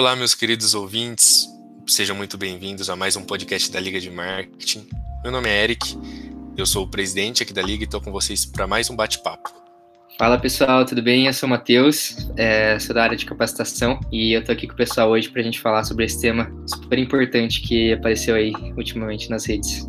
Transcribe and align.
Olá, 0.00 0.16
meus 0.16 0.34
queridos 0.34 0.74
ouvintes, 0.74 1.46
sejam 1.86 2.16
muito 2.16 2.38
bem-vindos 2.38 2.88
a 2.88 2.96
mais 2.96 3.16
um 3.16 3.22
podcast 3.22 3.70
da 3.70 3.78
Liga 3.78 4.00
de 4.00 4.08
Marketing. 4.10 4.88
Meu 5.22 5.30
nome 5.30 5.50
é 5.50 5.62
Eric, 5.62 5.94
eu 6.56 6.64
sou 6.64 6.86
o 6.86 6.90
presidente 6.90 7.42
aqui 7.42 7.52
da 7.52 7.60
Liga 7.60 7.82
e 7.82 7.84
estou 7.84 8.00
com 8.00 8.10
vocês 8.10 8.46
para 8.46 8.66
mais 8.66 8.88
um 8.88 8.96
bate-papo. 8.96 9.52
Fala 10.18 10.38
pessoal, 10.38 10.86
tudo 10.86 11.02
bem? 11.02 11.26
Eu 11.26 11.34
sou 11.34 11.46
o 11.46 11.50
Matheus, 11.50 12.16
é, 12.38 12.78
sou 12.78 12.94
da 12.94 13.02
área 13.02 13.14
de 13.14 13.26
capacitação 13.26 14.00
e 14.10 14.32
eu 14.32 14.42
tô 14.42 14.52
aqui 14.52 14.66
com 14.66 14.72
o 14.72 14.76
pessoal 14.76 15.10
hoje 15.10 15.28
para 15.28 15.42
a 15.42 15.44
gente 15.44 15.60
falar 15.60 15.84
sobre 15.84 16.06
esse 16.06 16.18
tema 16.18 16.50
super 16.66 16.98
importante 16.98 17.60
que 17.60 17.92
apareceu 17.92 18.36
aí 18.36 18.54
ultimamente 18.78 19.28
nas 19.28 19.44
redes. 19.44 19.86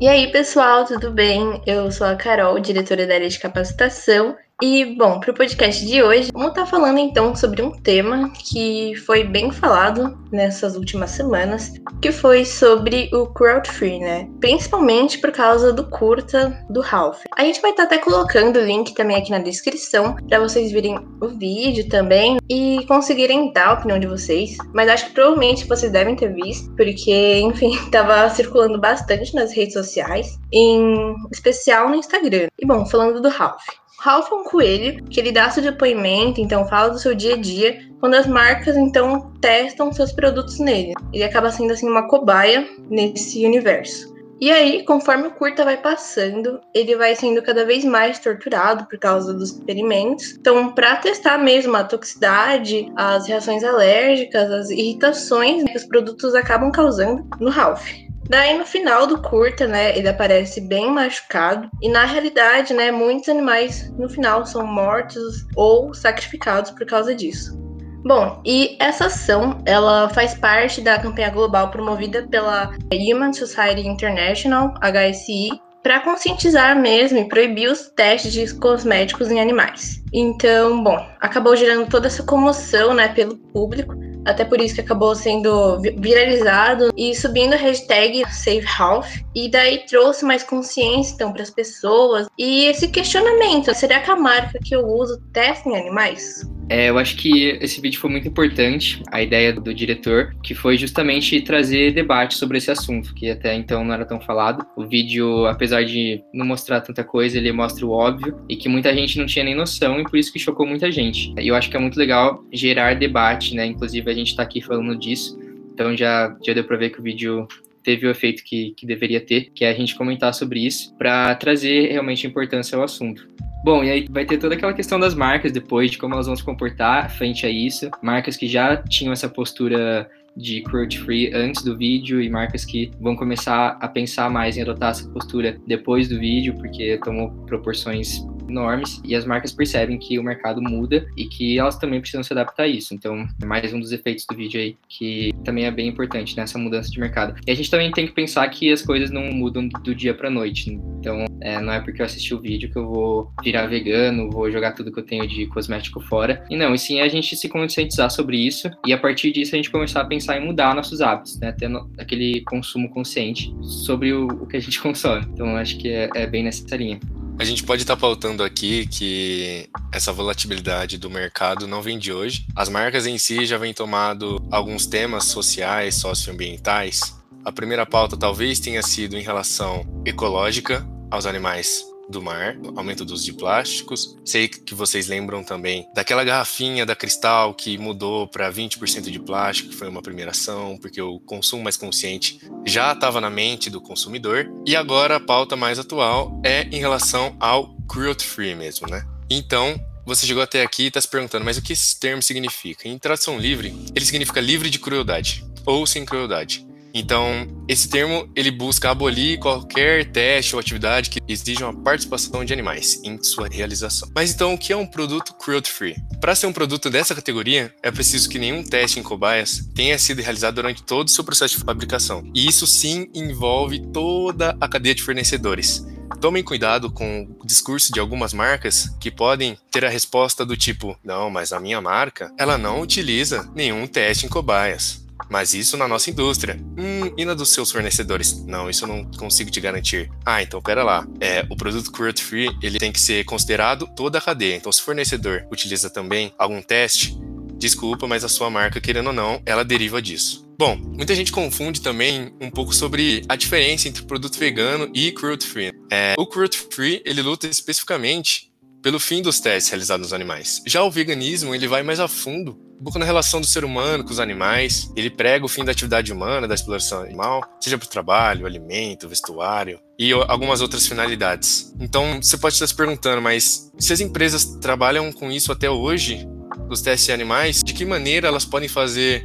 E 0.00 0.06
aí 0.06 0.30
pessoal, 0.30 0.84
tudo 0.84 1.10
bem? 1.10 1.60
Eu 1.66 1.90
sou 1.90 2.06
a 2.06 2.14
Carol, 2.14 2.60
diretora 2.60 3.08
da 3.08 3.14
área 3.14 3.28
de 3.28 3.40
capacitação 3.40 4.36
e, 4.60 4.84
bom, 4.96 5.20
para 5.20 5.30
o 5.30 5.34
podcast 5.34 5.86
de 5.86 6.02
hoje, 6.02 6.30
vamos 6.32 6.48
estar 6.48 6.62
tá 6.62 6.66
falando 6.66 6.98
então 6.98 7.32
sobre 7.32 7.62
um 7.62 7.70
tema 7.70 8.32
que 8.32 8.92
foi 9.06 9.22
bem 9.22 9.52
falado 9.52 10.18
nessas 10.32 10.74
últimas 10.74 11.10
semanas, 11.10 11.74
que 12.02 12.10
foi 12.10 12.44
sobre 12.44 13.08
o 13.12 13.28
cruelty 13.28 13.70
free, 13.70 14.00
né? 14.00 14.28
Principalmente 14.40 15.18
por 15.18 15.30
causa 15.30 15.72
do 15.72 15.84
curta 15.84 16.60
do 16.68 16.80
Ralph. 16.80 17.20
A 17.36 17.44
gente 17.44 17.60
vai 17.60 17.70
estar 17.70 17.86
tá 17.86 17.94
até 17.94 18.04
colocando 18.04 18.56
o 18.56 18.64
link 18.64 18.94
também 18.94 19.16
aqui 19.16 19.30
na 19.30 19.38
descrição 19.38 20.16
para 20.28 20.40
vocês 20.40 20.72
virem 20.72 20.98
o 21.20 21.28
vídeo 21.28 21.88
também 21.88 22.38
e 22.50 22.84
conseguirem 22.88 23.52
dar 23.52 23.68
a 23.68 23.72
opinião 23.74 24.00
de 24.00 24.08
vocês. 24.08 24.56
Mas 24.74 24.88
acho 24.88 25.06
que 25.06 25.12
provavelmente 25.12 25.68
vocês 25.68 25.92
devem 25.92 26.16
ter 26.16 26.34
visto, 26.34 26.68
porque, 26.74 27.38
enfim, 27.38 27.74
estava 27.74 28.28
circulando 28.30 28.80
bastante 28.80 29.32
nas 29.36 29.52
redes 29.52 29.74
sociais, 29.74 30.36
em 30.52 31.14
especial 31.30 31.88
no 31.88 31.94
Instagram. 31.94 32.48
E 32.58 32.66
bom, 32.66 32.84
falando 32.84 33.22
do 33.22 33.28
Ralph. 33.28 33.62
Ralph 34.00 34.28
coelho 34.44 35.04
que 35.04 35.18
ele 35.18 35.32
dá 35.32 35.50
seu 35.50 35.62
depoimento, 35.62 36.40
então 36.40 36.68
fala 36.68 36.90
do 36.90 36.98
seu 36.98 37.14
dia 37.14 37.34
a 37.34 37.36
dia, 37.36 37.80
quando 37.98 38.14
as 38.14 38.26
marcas 38.26 38.76
então 38.76 39.32
testam 39.40 39.92
seus 39.92 40.12
produtos 40.12 40.60
nele. 40.60 40.94
Ele 41.12 41.24
acaba 41.24 41.50
sendo 41.50 41.72
assim 41.72 41.88
uma 41.88 42.06
cobaia 42.06 42.68
nesse 42.88 43.44
universo. 43.44 44.16
E 44.40 44.52
aí, 44.52 44.84
conforme 44.84 45.26
o 45.26 45.32
curta 45.32 45.64
vai 45.64 45.76
passando, 45.76 46.60
ele 46.72 46.94
vai 46.96 47.16
sendo 47.16 47.42
cada 47.42 47.64
vez 47.64 47.84
mais 47.84 48.20
torturado 48.20 48.86
por 48.86 48.98
causa 48.98 49.34
dos 49.34 49.50
experimentos. 49.50 50.36
Então, 50.38 50.72
para 50.72 50.96
testar 50.96 51.38
mesmo 51.38 51.76
a 51.76 51.82
toxicidade, 51.82 52.92
as 52.96 53.26
reações 53.26 53.64
alérgicas, 53.64 54.50
as 54.50 54.70
irritações 54.70 55.64
que 55.64 55.76
os 55.76 55.84
produtos 55.84 56.36
acabam 56.36 56.70
causando 56.70 57.26
no 57.40 57.50
Ralph. 57.50 57.90
Daí 58.28 58.56
no 58.58 58.66
final 58.66 59.06
do 59.06 59.22
curta, 59.22 59.66
né, 59.66 59.96
ele 59.96 60.06
aparece 60.06 60.60
bem 60.60 60.90
machucado 60.90 61.70
e 61.80 61.88
na 61.88 62.04
realidade, 62.04 62.74
né, 62.74 62.92
muitos 62.92 63.28
animais 63.28 63.90
no 63.98 64.08
final 64.08 64.44
são 64.44 64.66
mortos 64.66 65.46
ou 65.56 65.94
sacrificados 65.94 66.70
por 66.70 66.86
causa 66.86 67.14
disso. 67.14 67.67
Bom, 68.04 68.40
e 68.44 68.76
essa 68.80 69.06
ação, 69.06 69.58
ela 69.66 70.08
faz 70.08 70.34
parte 70.34 70.80
da 70.80 70.98
campanha 70.98 71.30
global 71.30 71.70
promovida 71.70 72.26
pela 72.28 72.72
Human 72.92 73.32
Society 73.32 73.86
International, 73.86 74.72
HSI, 74.80 75.50
para 75.82 76.00
conscientizar 76.00 76.78
mesmo 76.78 77.18
e 77.18 77.28
proibir 77.28 77.70
os 77.70 77.88
testes 77.88 78.32
de 78.32 78.54
cosméticos 78.54 79.30
em 79.30 79.40
animais. 79.40 80.02
Então, 80.12 80.82
bom, 80.82 80.98
acabou 81.20 81.56
gerando 81.56 81.88
toda 81.88 82.06
essa 82.06 82.22
comoção, 82.22 82.94
né, 82.94 83.08
pelo 83.08 83.36
público, 83.36 83.94
até 84.26 84.44
por 84.44 84.60
isso 84.60 84.74
que 84.74 84.80
acabou 84.80 85.14
sendo 85.14 85.80
viralizado 85.80 86.92
e 86.96 87.14
subindo 87.14 87.54
a 87.54 87.56
hashtag 87.56 88.22
SaveHealth. 88.30 89.24
E 89.34 89.50
daí 89.50 89.86
trouxe 89.86 90.24
mais 90.24 90.42
consciência 90.42 91.14
então 91.14 91.32
para 91.32 91.42
as 91.42 91.50
pessoas. 91.50 92.26
E 92.38 92.66
esse 92.66 92.88
questionamento: 92.88 93.72
será 93.74 94.00
que 94.00 94.10
a 94.10 94.16
marca 94.16 94.58
que 94.62 94.74
eu 94.76 94.86
uso 94.86 95.18
testa 95.32 95.68
em 95.68 95.76
animais? 95.76 96.42
É, 96.70 96.90
eu 96.90 96.98
acho 96.98 97.16
que 97.16 97.58
esse 97.62 97.80
vídeo 97.80 97.98
foi 97.98 98.10
muito 98.10 98.28
importante, 98.28 99.02
a 99.10 99.22
ideia 99.22 99.52
do 99.52 99.72
diretor, 99.72 100.34
que 100.42 100.54
foi 100.54 100.76
justamente 100.76 101.40
trazer 101.40 101.92
debate 101.92 102.34
sobre 102.34 102.58
esse 102.58 102.70
assunto, 102.70 103.14
que 103.14 103.30
até 103.30 103.54
então 103.54 103.82
não 103.82 103.94
era 103.94 104.04
tão 104.04 104.20
falado. 104.20 104.66
O 104.76 104.86
vídeo, 104.86 105.46
apesar 105.46 105.84
de 105.84 106.22
não 106.32 106.44
mostrar 106.44 106.82
tanta 106.82 107.02
coisa, 107.02 107.38
ele 107.38 107.52
mostra 107.52 107.86
o 107.86 107.90
óbvio 107.90 108.38
e 108.48 108.56
que 108.56 108.68
muita 108.68 108.94
gente 108.94 109.18
não 109.18 109.26
tinha 109.26 109.44
nem 109.44 109.54
noção 109.54 109.98
e 110.00 110.04
por 110.04 110.18
isso 110.18 110.32
que 110.32 110.38
chocou 110.38 110.66
muita 110.66 110.92
gente. 110.92 111.32
E 111.38 111.48
eu 111.48 111.54
acho 111.54 111.70
que 111.70 111.76
é 111.76 111.80
muito 111.80 111.98
legal 111.98 112.44
gerar 112.52 112.94
debate, 112.94 113.54
né? 113.54 113.64
Inclusive 113.64 114.10
a 114.10 114.14
gente 114.14 114.28
está 114.28 114.42
aqui 114.42 114.60
falando 114.60 114.98
disso, 114.98 115.38
então 115.72 115.96
já, 115.96 116.36
já 116.44 116.52
deu 116.52 116.64
para 116.64 116.76
ver 116.76 116.90
que 116.90 117.00
o 117.00 117.02
vídeo 117.02 117.48
teve 117.82 118.06
o 118.06 118.10
efeito 118.10 118.44
que, 118.44 118.74
que 118.76 118.84
deveria 118.84 119.20
ter, 119.20 119.50
que 119.54 119.64
é 119.64 119.70
a 119.70 119.74
gente 119.74 119.96
comentar 119.96 120.34
sobre 120.34 120.66
isso, 120.66 120.94
para 120.98 121.34
trazer 121.36 121.90
realmente 121.90 122.26
importância 122.26 122.76
ao 122.76 122.84
assunto. 122.84 123.26
Bom, 123.64 123.82
e 123.82 123.90
aí 123.90 124.06
vai 124.08 124.24
ter 124.24 124.38
toda 124.38 124.54
aquela 124.54 124.72
questão 124.72 125.00
das 125.00 125.14
marcas 125.14 125.52
depois, 125.52 125.90
de 125.90 125.98
como 125.98 126.14
elas 126.14 126.26
vão 126.26 126.36
se 126.36 126.44
comportar 126.44 127.10
frente 127.10 127.44
a 127.44 127.50
isso. 127.50 127.90
Marcas 128.00 128.36
que 128.36 128.46
já 128.46 128.76
tinham 128.76 129.12
essa 129.12 129.28
postura 129.28 130.08
de 130.36 130.62
cruelty 130.62 130.98
free 130.98 131.34
antes 131.34 131.62
do 131.62 131.76
vídeo 131.76 132.22
e 132.22 132.30
marcas 132.30 132.64
que 132.64 132.90
vão 133.00 133.16
começar 133.16 133.76
a 133.80 133.88
pensar 133.88 134.30
mais 134.30 134.56
em 134.56 134.62
adotar 134.62 134.90
essa 134.90 135.08
postura 135.08 135.58
depois 135.66 136.08
do 136.08 136.18
vídeo, 136.18 136.54
porque 136.54 136.98
tomou 137.04 137.30
proporções 137.46 138.20
enormes 138.48 139.00
e 139.04 139.14
as 139.14 139.24
marcas 139.24 139.52
percebem 139.52 139.98
que 139.98 140.18
o 140.18 140.22
mercado 140.22 140.62
muda 140.62 141.06
e 141.16 141.26
que 141.26 141.58
elas 141.58 141.76
também 141.76 142.00
precisam 142.00 142.22
se 142.22 142.32
adaptar 142.32 142.64
a 142.64 142.68
isso. 142.68 142.94
Então, 142.94 143.26
é 143.40 143.46
mais 143.46 143.72
um 143.72 143.80
dos 143.80 143.92
efeitos 143.92 144.24
do 144.28 144.36
vídeo 144.36 144.60
aí 144.60 144.76
que 144.88 145.30
também 145.44 145.64
é 145.64 145.70
bem 145.70 145.88
importante 145.88 146.36
nessa 146.36 146.58
mudança 146.58 146.90
de 146.90 146.98
mercado. 147.00 147.34
E 147.46 147.50
a 147.50 147.54
gente 147.54 147.70
também 147.70 147.90
tem 147.92 148.06
que 148.06 148.12
pensar 148.12 148.48
que 148.48 148.72
as 148.72 148.82
coisas 148.82 149.10
não 149.10 149.30
mudam 149.32 149.68
do 149.68 149.94
dia 149.94 150.14
para 150.14 150.30
noite. 150.30 150.70
Então, 150.98 151.24
é, 151.40 151.60
não 151.60 151.72
é 151.72 151.80
porque 151.80 152.00
eu 152.00 152.06
assisti 152.06 152.34
o 152.34 152.40
vídeo 152.40 152.70
que 152.70 152.78
eu 152.78 152.86
vou 152.86 153.32
virar 153.42 153.66
vegano, 153.66 154.30
vou 154.30 154.50
jogar 154.50 154.72
tudo 154.72 154.92
que 154.92 154.98
eu 154.98 155.04
tenho 155.04 155.26
de 155.26 155.46
cosmético 155.46 156.00
fora. 156.00 156.44
E 156.50 156.56
não, 156.56 156.74
e 156.74 156.78
sim 156.78 157.00
a 157.00 157.08
gente 157.08 157.36
se 157.36 157.48
conscientizar 157.48 158.10
sobre 158.10 158.36
isso 158.36 158.70
e 158.86 158.92
a 158.92 158.98
partir 158.98 159.32
disso 159.32 159.54
a 159.54 159.56
gente 159.56 159.70
começar 159.70 160.00
a 160.00 160.04
pensar 160.04 160.38
em 160.38 160.44
mudar 160.44 160.74
nossos 160.74 161.00
hábitos, 161.00 161.38
né? 161.38 161.54
Tendo 161.58 161.90
aquele 161.98 162.42
consumo 162.42 162.88
consciente 162.90 163.54
sobre 163.62 164.12
o, 164.12 164.26
o 164.26 164.46
que 164.46 164.56
a 164.56 164.60
gente 164.60 164.80
consome. 164.82 165.26
Então, 165.32 165.56
acho 165.56 165.78
que 165.78 165.88
é, 165.88 166.10
é 166.14 166.26
bem 166.26 166.44
nessa 166.44 166.76
linha. 166.76 166.98
A 167.38 167.44
gente 167.44 167.62
pode 167.62 167.82
estar 167.82 167.94
tá 167.94 168.00
pautando 168.00 168.42
aqui 168.42 168.84
que 168.86 169.70
essa 169.92 170.12
volatilidade 170.12 170.98
do 170.98 171.08
mercado 171.08 171.68
não 171.68 171.80
vem 171.80 171.96
de 171.96 172.12
hoje. 172.12 172.44
As 172.54 172.68
marcas 172.68 173.06
em 173.06 173.16
si 173.16 173.46
já 173.46 173.56
vêm 173.56 173.72
tomando 173.72 174.44
alguns 174.50 174.86
temas 174.86 175.26
sociais, 175.26 175.94
socioambientais. 175.94 177.16
A 177.44 177.52
primeira 177.52 177.86
pauta 177.86 178.16
talvez 178.16 178.58
tenha 178.58 178.82
sido 178.82 179.16
em 179.16 179.22
relação 179.22 179.86
ecológica 180.04 180.84
aos 181.10 181.26
animais 181.26 181.87
do 182.08 182.22
mar, 182.22 182.56
aumento 182.76 183.04
do 183.04 183.12
uso 183.12 183.24
de 183.24 183.32
plásticos. 183.32 184.16
Sei 184.24 184.48
que 184.48 184.74
vocês 184.74 185.08
lembram 185.08 185.44
também 185.44 185.86
daquela 185.94 186.24
garrafinha 186.24 186.86
da 186.86 186.96
Cristal 186.96 187.54
que 187.54 187.76
mudou 187.78 188.26
para 188.26 188.52
20% 188.52 189.10
de 189.10 189.18
plástico, 189.18 189.70
que 189.70 189.76
foi 189.76 189.88
uma 189.88 190.02
primeira 190.02 190.30
ação, 190.30 190.78
porque 190.80 191.00
o 191.00 191.20
consumo 191.20 191.62
mais 191.62 191.76
consciente 191.76 192.40
já 192.64 192.92
estava 192.92 193.20
na 193.20 193.30
mente 193.30 193.70
do 193.70 193.80
consumidor. 193.80 194.50
E 194.66 194.74
agora 194.74 195.16
a 195.16 195.20
pauta 195.20 195.56
mais 195.56 195.78
atual 195.78 196.40
é 196.44 196.62
em 196.64 196.78
relação 196.78 197.36
ao 197.38 197.76
cruelty 197.88 198.26
free 198.26 198.54
mesmo, 198.54 198.88
né? 198.88 199.04
Então, 199.30 199.78
você 200.06 200.26
chegou 200.26 200.42
até 200.42 200.62
aqui 200.62 200.84
e 200.84 200.86
está 200.86 201.00
se 201.00 201.08
perguntando, 201.08 201.44
mas 201.44 201.58
o 201.58 201.62
que 201.62 201.74
esse 201.74 201.98
termo 202.00 202.22
significa? 202.22 202.88
Em 202.88 202.98
tradução 202.98 203.38
livre, 203.38 203.74
ele 203.94 204.04
significa 204.06 204.40
livre 204.40 204.70
de 204.70 204.78
crueldade 204.78 205.44
ou 205.66 205.86
sem 205.86 206.04
crueldade. 206.04 206.66
Então, 206.94 207.46
esse 207.68 207.88
termo 207.88 208.28
ele 208.34 208.50
busca 208.50 208.90
abolir 208.90 209.38
qualquer 209.38 210.10
teste 210.10 210.54
ou 210.54 210.60
atividade 210.60 211.10
que 211.10 211.20
exija 211.28 211.66
uma 211.66 211.82
participação 211.82 212.44
de 212.44 212.52
animais 212.52 213.00
em 213.04 213.22
sua 213.22 213.48
realização. 213.48 214.08
Mas 214.14 214.32
então, 214.32 214.54
o 214.54 214.58
que 214.58 214.72
é 214.72 214.76
um 214.76 214.86
produto 214.86 215.34
cruelty 215.34 215.70
free? 215.70 215.96
Para 216.20 216.34
ser 216.34 216.46
um 216.46 216.52
produto 216.52 216.90
dessa 216.90 217.14
categoria, 217.14 217.74
é 217.82 217.90
preciso 217.90 218.28
que 218.28 218.38
nenhum 218.38 218.62
teste 218.62 218.98
em 218.98 219.02
cobaias 219.02 219.68
tenha 219.74 219.98
sido 219.98 220.22
realizado 220.22 220.56
durante 220.56 220.82
todo 220.82 221.08
o 221.08 221.10
seu 221.10 221.24
processo 221.24 221.58
de 221.58 221.64
fabricação. 221.64 222.28
E 222.34 222.46
isso 222.46 222.66
sim 222.66 223.08
envolve 223.14 223.80
toda 223.92 224.56
a 224.60 224.68
cadeia 224.68 224.94
de 224.94 225.02
fornecedores. 225.02 225.86
Tomem 226.20 226.42
cuidado 226.42 226.90
com 226.90 227.28
o 227.38 227.46
discurso 227.46 227.92
de 227.92 228.00
algumas 228.00 228.32
marcas 228.32 228.88
que 228.98 229.10
podem 229.10 229.56
ter 229.70 229.84
a 229.84 229.88
resposta 229.88 230.44
do 230.44 230.56
tipo: 230.56 230.98
não, 231.04 231.30
mas 231.30 231.52
a 231.52 231.60
minha 231.60 231.80
marca, 231.80 232.32
ela 232.36 232.58
não 232.58 232.80
utiliza 232.80 233.48
nenhum 233.54 233.86
teste 233.86 234.26
em 234.26 234.28
cobaias. 234.28 235.06
Mas 235.30 235.54
isso 235.54 235.76
na 235.76 235.86
nossa 235.86 236.10
indústria. 236.10 236.58
Hum, 236.76 237.12
e 237.16 237.24
na 237.24 237.34
dos 237.34 237.50
seus 237.50 237.70
fornecedores? 237.70 238.44
Não, 238.44 238.68
isso 238.68 238.84
eu 238.84 238.88
não 238.88 239.04
consigo 239.12 239.50
te 239.50 239.60
garantir. 239.60 240.10
Ah, 240.24 240.42
então 240.42 240.60
pera 240.60 240.82
lá. 240.82 241.06
É, 241.20 241.46
o 241.50 241.56
produto 241.56 241.90
cruelty 241.92 242.22
free, 242.22 242.48
ele 242.62 242.78
tem 242.78 242.92
que 242.92 243.00
ser 243.00 243.24
considerado 243.24 243.86
toda 243.94 244.18
a 244.18 244.20
cadeia. 244.20 244.56
Então, 244.56 244.72
se 244.72 244.80
o 244.80 244.84
fornecedor 244.84 245.46
utiliza 245.50 245.90
também 245.90 246.32
algum 246.38 246.62
teste, 246.62 247.16
desculpa, 247.58 248.06
mas 248.06 248.24
a 248.24 248.28
sua 248.28 248.48
marca, 248.50 248.80
querendo 248.80 249.08
ou 249.08 249.12
não, 249.12 249.42
ela 249.44 249.64
deriva 249.64 250.00
disso. 250.00 250.46
Bom, 250.58 250.76
muita 250.76 251.14
gente 251.14 251.30
confunde 251.30 251.80
também 251.80 252.34
um 252.40 252.50
pouco 252.50 252.74
sobre 252.74 253.22
a 253.28 253.36
diferença 253.36 253.86
entre 253.88 254.02
produto 254.02 254.38
vegano 254.38 254.90
e 254.92 255.12
cruelty 255.12 255.46
free. 255.46 255.72
É, 255.90 256.14
o 256.18 256.26
cruelty 256.26 256.58
free, 256.72 257.02
ele 257.04 257.22
luta 257.22 257.46
especificamente 257.46 258.48
pelo 258.82 258.98
fim 258.98 259.22
dos 259.22 259.38
testes 259.40 259.70
realizados 259.70 260.06
nos 260.06 260.12
animais. 260.12 260.62
Já 260.66 260.82
o 260.82 260.90
veganismo, 260.90 261.54
ele 261.54 261.68
vai 261.68 261.82
mais 261.82 262.00
a 262.00 262.08
fundo 262.08 262.58
pouco 262.82 262.98
na 262.98 263.04
relação 263.04 263.40
do 263.40 263.46
ser 263.46 263.64
humano 263.64 264.04
com 264.04 264.10
os 264.10 264.20
animais. 264.20 264.90
Ele 264.96 265.10
prega 265.10 265.44
o 265.44 265.48
fim 265.48 265.64
da 265.64 265.72
atividade 265.72 266.12
humana, 266.12 266.48
da 266.48 266.54
exploração 266.54 267.02
animal, 267.02 267.42
seja 267.60 267.78
para 267.78 267.86
o 267.86 267.90
trabalho, 267.90 268.46
alimento, 268.46 269.08
vestuário 269.08 269.80
e 269.98 270.12
algumas 270.12 270.60
outras 270.60 270.86
finalidades. 270.86 271.74
Então, 271.80 272.22
você 272.22 272.38
pode 272.38 272.54
estar 272.54 272.66
se 272.66 272.74
perguntando, 272.74 273.20
mas 273.20 273.72
se 273.78 273.92
as 273.92 274.00
empresas 274.00 274.44
trabalham 274.60 275.12
com 275.12 275.30
isso 275.30 275.50
até 275.50 275.68
hoje, 275.68 276.26
dos 276.68 276.82
testes 276.82 277.10
animais, 277.10 277.62
de 277.62 277.72
que 277.72 277.84
maneira 277.84 278.28
elas 278.28 278.44
podem 278.44 278.68
fazer 278.68 279.24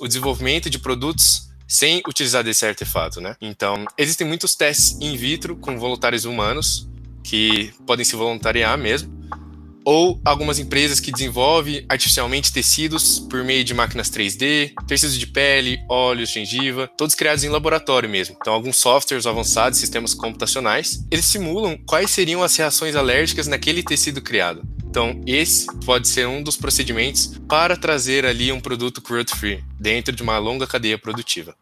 o 0.00 0.06
desenvolvimento 0.06 0.70
de 0.70 0.78
produtos 0.78 1.46
sem 1.68 2.00
utilizar 2.06 2.44
desse 2.44 2.64
artefato, 2.64 3.20
né? 3.20 3.34
Então, 3.40 3.84
existem 3.98 4.26
muitos 4.26 4.54
testes 4.54 4.96
in 5.00 5.16
vitro 5.16 5.56
com 5.56 5.78
voluntários 5.78 6.24
humanos 6.24 6.88
que 7.24 7.72
podem 7.84 8.04
se 8.04 8.14
voluntariar 8.14 8.78
mesmo, 8.78 9.12
ou 9.86 10.20
algumas 10.24 10.58
empresas 10.58 10.98
que 10.98 11.12
desenvolvem 11.12 11.86
artificialmente 11.88 12.52
tecidos 12.52 13.20
por 13.20 13.44
meio 13.44 13.62
de 13.62 13.72
máquinas 13.72 14.10
3D, 14.10 14.72
tecidos 14.84 15.16
de 15.16 15.28
pele, 15.28 15.78
óleos, 15.88 16.32
gengiva, 16.32 16.90
todos 16.98 17.14
criados 17.14 17.44
em 17.44 17.48
laboratório 17.48 18.08
mesmo. 18.08 18.36
Então, 18.40 18.52
alguns 18.52 18.78
softwares 18.78 19.26
avançados, 19.26 19.78
sistemas 19.78 20.12
computacionais, 20.12 21.06
eles 21.08 21.26
simulam 21.26 21.78
quais 21.86 22.10
seriam 22.10 22.42
as 22.42 22.56
reações 22.56 22.96
alérgicas 22.96 23.46
naquele 23.46 23.80
tecido 23.80 24.20
criado. 24.20 24.62
Então, 24.84 25.20
esse 25.24 25.66
pode 25.84 26.08
ser 26.08 26.26
um 26.26 26.42
dos 26.42 26.56
procedimentos 26.56 27.38
para 27.48 27.76
trazer 27.76 28.26
ali 28.26 28.50
um 28.50 28.58
produto 28.58 29.00
cruelty-free 29.00 29.62
dentro 29.78 30.14
de 30.14 30.22
uma 30.22 30.38
longa 30.38 30.66
cadeia 30.66 30.98
produtiva. 30.98 31.54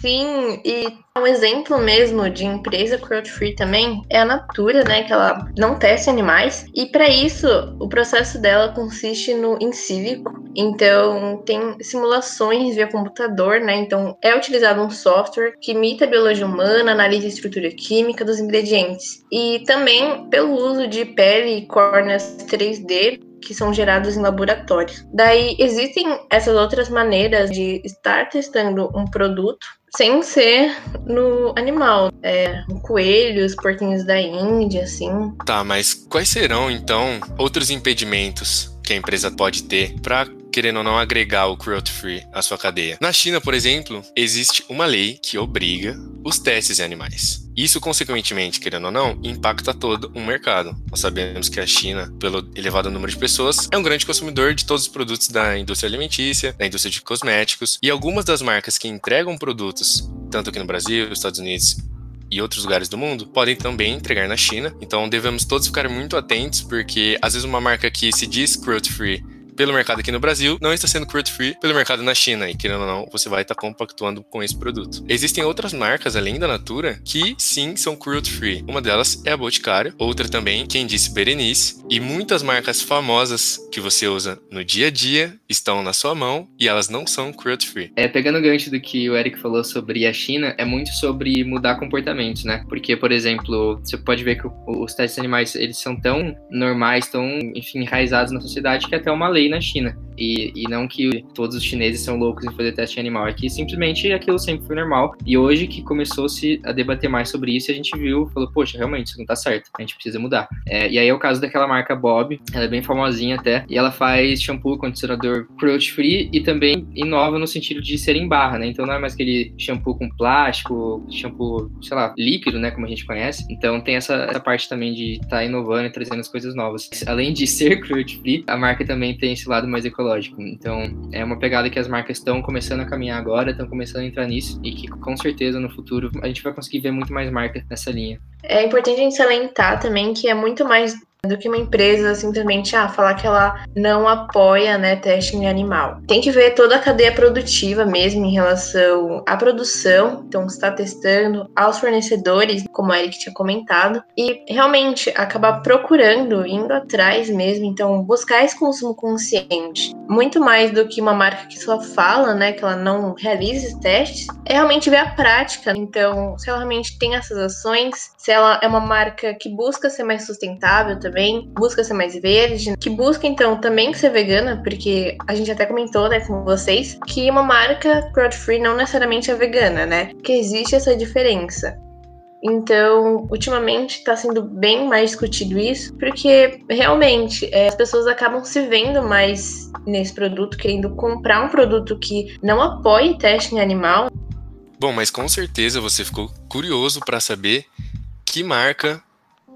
Sim, 0.00 0.60
e 0.64 0.86
um 1.18 1.26
exemplo 1.26 1.78
mesmo 1.78 2.28
de 2.28 2.44
empresa 2.44 2.98
cruelty 2.98 3.30
free 3.30 3.54
também 3.54 4.02
é 4.10 4.20
a 4.20 4.24
Natura, 4.24 4.84
né, 4.84 5.04
que 5.04 5.12
ela 5.12 5.50
não 5.56 5.78
testa 5.78 6.10
animais, 6.10 6.66
e 6.74 6.86
para 6.86 7.08
isso 7.08 7.48
o 7.80 7.88
processo 7.88 8.38
dela 8.38 8.72
consiste 8.72 9.32
no 9.34 9.58
in 9.60 9.72
cívico. 9.72 10.30
Então, 10.54 11.42
tem 11.44 11.76
simulações 11.82 12.74
via 12.74 12.86
computador, 12.86 13.60
né? 13.60 13.76
Então, 13.76 14.16
é 14.22 14.34
utilizado 14.34 14.80
um 14.80 14.88
software 14.88 15.52
que 15.60 15.72
imita 15.72 16.06
a 16.06 16.08
biologia 16.08 16.46
humana, 16.46 16.92
analisa 16.92 17.26
a 17.26 17.28
estrutura 17.28 17.70
química 17.70 18.24
dos 18.24 18.40
ingredientes. 18.40 19.22
E 19.30 19.62
também 19.66 20.28
pelo 20.30 20.54
uso 20.54 20.88
de 20.88 21.04
pele 21.04 21.58
e 21.58 21.66
córneas 21.66 22.38
3D 22.48 23.20
que 23.46 23.54
são 23.54 23.72
gerados 23.72 24.16
em 24.16 24.20
laboratórios. 24.20 25.06
Daí 25.12 25.56
existem 25.58 26.20
essas 26.30 26.56
outras 26.56 26.88
maneiras 26.88 27.50
de 27.50 27.80
estar 27.84 28.28
testando 28.28 28.90
um 28.94 29.04
produto 29.04 29.66
sem 29.96 30.22
ser 30.22 30.76
no 31.06 31.54
animal. 31.56 32.12
É, 32.22 32.62
coelhos, 32.82 33.54
porquinhos 33.54 34.04
da 34.04 34.20
Índia, 34.20 34.82
assim. 34.82 35.32
Tá, 35.46 35.64
mas 35.64 35.94
quais 35.94 36.28
serão 36.28 36.70
então 36.70 37.20
outros 37.38 37.70
impedimentos 37.70 38.75
que 38.86 38.92
a 38.92 38.96
empresa 38.96 39.30
pode 39.30 39.64
ter 39.64 39.98
para 40.00 40.26
querendo 40.52 40.78
ou 40.78 40.84
não 40.84 40.96
agregar 40.96 41.48
o 41.48 41.56
cruelty 41.56 41.92
free 41.92 42.22
à 42.32 42.40
sua 42.40 42.56
cadeia. 42.56 42.96
Na 42.98 43.12
China, 43.12 43.42
por 43.42 43.52
exemplo, 43.52 44.02
existe 44.16 44.64
uma 44.70 44.86
lei 44.86 45.18
que 45.22 45.36
obriga 45.36 45.94
os 46.24 46.38
testes 46.38 46.78
em 46.78 46.82
animais. 46.82 47.46
Isso, 47.54 47.78
consequentemente, 47.78 48.58
querendo 48.58 48.86
ou 48.86 48.90
não, 48.90 49.18
impacta 49.22 49.74
todo 49.74 50.10
o 50.14 50.20
mercado. 50.20 50.74
Nós 50.90 51.00
sabemos 51.00 51.50
que 51.50 51.60
a 51.60 51.66
China, 51.66 52.10
pelo 52.18 52.48
elevado 52.54 52.90
número 52.90 53.12
de 53.12 53.18
pessoas, 53.18 53.68
é 53.70 53.76
um 53.76 53.82
grande 53.82 54.06
consumidor 54.06 54.54
de 54.54 54.64
todos 54.64 54.84
os 54.84 54.88
produtos 54.88 55.28
da 55.28 55.58
indústria 55.58 55.88
alimentícia, 55.88 56.54
da 56.54 56.66
indústria 56.66 56.90
de 56.90 57.02
cosméticos, 57.02 57.78
e 57.82 57.90
algumas 57.90 58.24
das 58.24 58.40
marcas 58.40 58.78
que 58.78 58.88
entregam 58.88 59.36
produtos, 59.36 60.10
tanto 60.30 60.48
aqui 60.48 60.58
no 60.58 60.66
Brasil, 60.66 61.12
Estados 61.12 61.38
Unidos 61.38 61.76
e 62.30 62.40
outros 62.40 62.64
lugares 62.64 62.88
do 62.88 62.98
mundo 62.98 63.26
podem 63.26 63.56
também 63.56 63.94
entregar 63.94 64.28
na 64.28 64.36
China. 64.36 64.74
Então 64.80 65.08
devemos 65.08 65.44
todos 65.44 65.66
ficar 65.66 65.88
muito 65.88 66.16
atentos, 66.16 66.62
porque 66.62 67.18
às 67.22 67.34
vezes 67.34 67.44
uma 67.44 67.60
marca 67.60 67.90
que 67.90 68.12
se 68.12 68.26
diz 68.26 68.56
cruelty 68.56 68.92
free 68.92 69.36
pelo 69.56 69.72
mercado 69.72 70.00
aqui 70.00 70.12
no 70.12 70.20
Brasil, 70.20 70.58
não 70.60 70.72
está 70.72 70.86
sendo 70.86 71.06
cruelty 71.06 71.32
free 71.32 71.56
pelo 71.58 71.74
mercado 71.74 72.02
na 72.02 72.14
China. 72.14 72.48
E 72.48 72.54
querendo 72.54 72.82
ou 72.82 72.86
não, 72.86 73.08
você 73.10 73.28
vai 73.28 73.42
estar 73.42 73.54
compactuando 73.54 74.22
com 74.22 74.42
esse 74.42 74.54
produto. 74.56 75.02
Existem 75.08 75.42
outras 75.42 75.72
marcas 75.72 76.14
além 76.14 76.38
da 76.38 76.46
Natura 76.46 77.00
que 77.02 77.34
sim 77.38 77.74
são 77.74 77.96
cruelty 77.96 78.30
free. 78.30 78.64
Uma 78.68 78.82
delas 78.82 79.22
é 79.24 79.32
a 79.32 79.36
Boticário, 79.36 79.94
outra 79.98 80.28
também, 80.28 80.66
quem 80.66 80.86
disse 80.86 81.10
Berenice, 81.10 81.82
e 81.88 81.98
muitas 81.98 82.42
marcas 82.42 82.82
famosas 82.82 83.58
que 83.72 83.80
você 83.80 84.06
usa 84.06 84.38
no 84.50 84.62
dia 84.62 84.88
a 84.88 84.90
dia 84.90 85.34
estão 85.48 85.82
na 85.82 85.92
sua 85.92 86.14
mão 86.14 86.48
e 86.58 86.68
elas 86.68 86.88
não 86.88 87.06
são 87.06 87.32
cruelty 87.32 87.68
free. 87.68 87.92
É, 87.96 88.08
pegando 88.08 88.38
o 88.38 88.42
gancho 88.42 88.70
do 88.70 88.80
que 88.80 89.08
o 89.08 89.16
Eric 89.16 89.38
falou 89.38 89.62
sobre 89.64 90.06
a 90.06 90.12
China, 90.12 90.54
é 90.58 90.64
muito 90.64 90.90
sobre 90.90 91.44
mudar 91.44 91.76
comportamentos, 91.76 92.44
né? 92.44 92.64
Porque, 92.68 92.96
por 92.96 93.12
exemplo, 93.12 93.78
você 93.78 93.96
pode 93.96 94.24
ver 94.24 94.40
que 94.40 94.48
os 94.66 94.94
testes 94.94 95.18
animais, 95.18 95.54
eles 95.54 95.78
são 95.78 95.98
tão 95.98 96.34
normais, 96.50 97.08
tão, 97.08 97.24
enfim, 97.54 97.80
enraizados 97.80 98.32
na 98.32 98.40
sociedade 98.40 98.86
que 98.86 98.94
é 98.94 98.98
até 98.98 99.10
uma 99.10 99.28
lei 99.28 99.48
na 99.48 99.60
China. 99.60 99.96
E, 100.18 100.52
e 100.56 100.62
não 100.68 100.88
que 100.88 101.24
todos 101.34 101.56
os 101.56 101.62
chineses 101.62 102.00
são 102.00 102.16
loucos 102.16 102.44
em 102.44 102.52
fazer 102.52 102.72
teste 102.72 102.98
animal, 102.98 103.28
é 103.28 103.32
que 103.32 103.50
simplesmente 103.50 104.10
aquilo 104.12 104.38
sempre 104.38 104.66
foi 104.66 104.76
normal. 104.76 105.14
E 105.26 105.36
hoje 105.36 105.66
que 105.66 105.82
começou-se 105.82 106.60
a 106.64 106.72
debater 106.72 107.08
mais 107.10 107.28
sobre 107.28 107.54
isso, 107.54 107.70
a 107.70 107.74
gente 107.74 107.96
viu, 107.98 108.26
falou, 108.32 108.50
poxa, 108.50 108.78
realmente, 108.78 109.08
isso 109.08 109.18
não 109.18 109.26
tá 109.26 109.36
certo, 109.36 109.70
a 109.76 109.82
gente 109.82 109.94
precisa 109.94 110.18
mudar. 110.18 110.48
É, 110.66 110.90
e 110.90 110.98
aí 110.98 111.08
é 111.08 111.12
o 111.12 111.18
caso 111.18 111.40
daquela 111.40 111.68
marca 111.68 111.94
Bob, 111.94 112.40
ela 112.52 112.64
é 112.64 112.68
bem 112.68 112.82
famosinha 112.82 113.36
até, 113.36 113.64
e 113.68 113.76
ela 113.76 113.92
faz 113.92 114.40
shampoo, 114.40 114.78
condicionador 114.78 115.35
cruelty 115.58 115.92
free 115.92 116.30
e 116.32 116.40
também 116.40 116.86
inova 116.94 117.38
no 117.38 117.46
sentido 117.46 117.80
de 117.80 117.98
ser 117.98 118.16
em 118.16 118.28
barra, 118.28 118.58
né? 118.58 118.66
Então 118.66 118.86
não 118.86 118.94
é 118.94 118.98
mais 118.98 119.14
aquele 119.14 119.54
shampoo 119.58 119.96
com 119.96 120.08
plástico, 120.08 121.06
shampoo, 121.10 121.70
sei 121.82 121.96
lá, 121.96 122.14
líquido, 122.16 122.58
né, 122.58 122.70
como 122.70 122.86
a 122.86 122.88
gente 122.88 123.04
conhece. 123.04 123.44
Então 123.50 123.80
tem 123.80 123.96
essa, 123.96 124.14
essa 124.14 124.40
parte 124.40 124.68
também 124.68 124.94
de 124.94 125.12
estar 125.14 125.28
tá 125.28 125.44
inovando 125.44 125.86
e 125.86 125.90
trazendo 125.90 126.20
as 126.20 126.28
coisas 126.28 126.54
novas. 126.54 126.88
Além 127.06 127.32
de 127.32 127.46
ser 127.46 127.80
cruelty 127.80 128.18
free, 128.18 128.44
a 128.46 128.56
marca 128.56 128.84
também 128.84 129.16
tem 129.16 129.32
esse 129.32 129.48
lado 129.48 129.68
mais 129.68 129.84
ecológico. 129.84 130.40
Então, 130.40 130.82
é 131.12 131.24
uma 131.24 131.38
pegada 131.38 131.68
que 131.70 131.78
as 131.78 131.88
marcas 131.88 132.18
estão 132.18 132.42
começando 132.42 132.80
a 132.80 132.86
caminhar 132.86 133.18
agora, 133.18 133.50
estão 133.50 133.68
começando 133.68 134.02
a 134.02 134.06
entrar 134.06 134.26
nisso 134.26 134.60
e 134.62 134.72
que 134.72 134.88
com 134.88 135.16
certeza 135.16 135.58
no 135.60 135.70
futuro 135.70 136.10
a 136.22 136.26
gente 136.26 136.42
vai 136.42 136.52
conseguir 136.52 136.80
ver 136.80 136.90
muito 136.90 137.12
mais 137.12 137.30
marcas 137.30 137.62
nessa 137.68 137.90
linha. 137.90 138.20
É 138.42 138.64
importante 138.64 139.00
a 139.00 139.02
gente 139.02 139.16
salientar 139.16 139.80
também 139.80 140.14
que 140.14 140.28
é 140.28 140.34
muito 140.34 140.64
mais 140.64 140.94
do 141.24 141.36
que 141.36 141.48
uma 141.48 141.58
empresa 141.58 142.14
simplesmente 142.14 142.74
ah, 142.76 142.88
falar 142.88 143.14
que 143.14 143.26
ela 143.26 143.64
não 143.74 144.06
apoia 144.08 144.78
né, 144.78 144.96
teste 144.96 145.36
em 145.36 145.48
animal. 145.48 146.00
Tem 146.06 146.20
que 146.20 146.30
ver 146.30 146.54
toda 146.54 146.76
a 146.76 146.80
cadeia 146.80 147.12
produtiva 147.12 147.84
mesmo 147.84 148.24
em 148.24 148.32
relação 148.32 149.22
à 149.26 149.36
produção, 149.36 150.24
então 150.26 150.46
está 150.46 150.70
testando, 150.70 151.50
aos 151.54 151.78
fornecedores, 151.78 152.64
como 152.72 152.92
a 152.92 152.98
Eric 152.98 153.18
tinha 153.18 153.34
comentado, 153.34 154.02
e 154.16 154.44
realmente 154.48 155.10
acabar 155.16 155.62
procurando, 155.62 156.46
indo 156.46 156.72
atrás 156.72 157.28
mesmo, 157.28 157.64
então 157.64 158.02
buscar 158.02 158.44
esse 158.44 158.58
consumo 158.58 158.94
consciente. 158.94 159.94
Muito 160.08 160.40
mais 160.40 160.70
do 160.70 160.86
que 160.86 161.00
uma 161.00 161.14
marca 161.14 161.46
que 161.46 161.58
só 161.58 161.80
fala, 161.80 162.34
né, 162.34 162.52
que 162.52 162.62
ela 162.62 162.76
não 162.76 163.14
realiza 163.14 163.66
esses 163.66 163.78
testes, 163.78 164.26
é 164.44 164.54
realmente 164.54 164.88
ver 164.88 164.98
a 164.98 165.10
prática. 165.10 165.72
Então, 165.76 166.38
se 166.38 166.48
ela 166.48 166.58
realmente 166.58 166.98
tem 166.98 167.14
essas 167.14 167.36
ações, 167.38 168.12
se 168.16 168.30
ela 168.30 168.60
é 168.62 168.68
uma 168.68 168.80
marca 168.80 169.34
que 169.34 169.48
busca 169.48 169.90
ser 169.90 170.04
mais 170.04 170.24
sustentável 170.26 170.98
também, 171.06 171.48
busca 171.54 171.84
ser 171.84 171.94
mais 171.94 172.14
verde, 172.20 172.76
que 172.78 172.90
busca 172.90 173.26
então 173.26 173.60
também 173.60 173.94
ser 173.94 174.10
vegana, 174.10 174.60
porque 174.62 175.16
a 175.26 175.34
gente 175.34 175.50
até 175.50 175.64
comentou, 175.64 176.08
né, 176.08 176.20
com 176.20 176.42
vocês, 176.42 176.98
que 177.06 177.30
uma 177.30 177.42
marca 177.42 178.10
cruelty 178.12 178.36
free 178.36 178.58
não 178.58 178.76
necessariamente 178.76 179.30
é 179.30 179.34
vegana, 179.34 179.86
né? 179.86 180.10
Que 180.24 180.32
existe 180.32 180.74
essa 180.74 180.96
diferença. 180.96 181.76
Então, 182.42 183.26
ultimamente 183.30 183.98
está 183.98 184.14
sendo 184.14 184.42
bem 184.42 184.86
mais 184.86 185.10
discutido 185.10 185.58
isso, 185.58 185.94
porque 185.94 186.60
realmente 186.68 187.48
é, 187.52 187.68
as 187.68 187.74
pessoas 187.74 188.06
acabam 188.06 188.44
se 188.44 188.60
vendo 188.68 189.02
mais 189.02 189.70
nesse 189.86 190.12
produto, 190.12 190.56
querendo 190.56 190.94
comprar 190.94 191.44
um 191.44 191.48
produto 191.48 191.98
que 191.98 192.36
não 192.42 192.60
apoie 192.60 193.18
teste 193.18 193.54
em 193.54 193.60
animal. 193.60 194.10
Bom, 194.78 194.92
mas 194.92 195.10
com 195.10 195.26
certeza 195.28 195.80
você 195.80 196.04
ficou 196.04 196.30
curioso 196.48 197.00
para 197.00 197.20
saber 197.20 197.64
que 198.24 198.42
marca 198.42 199.02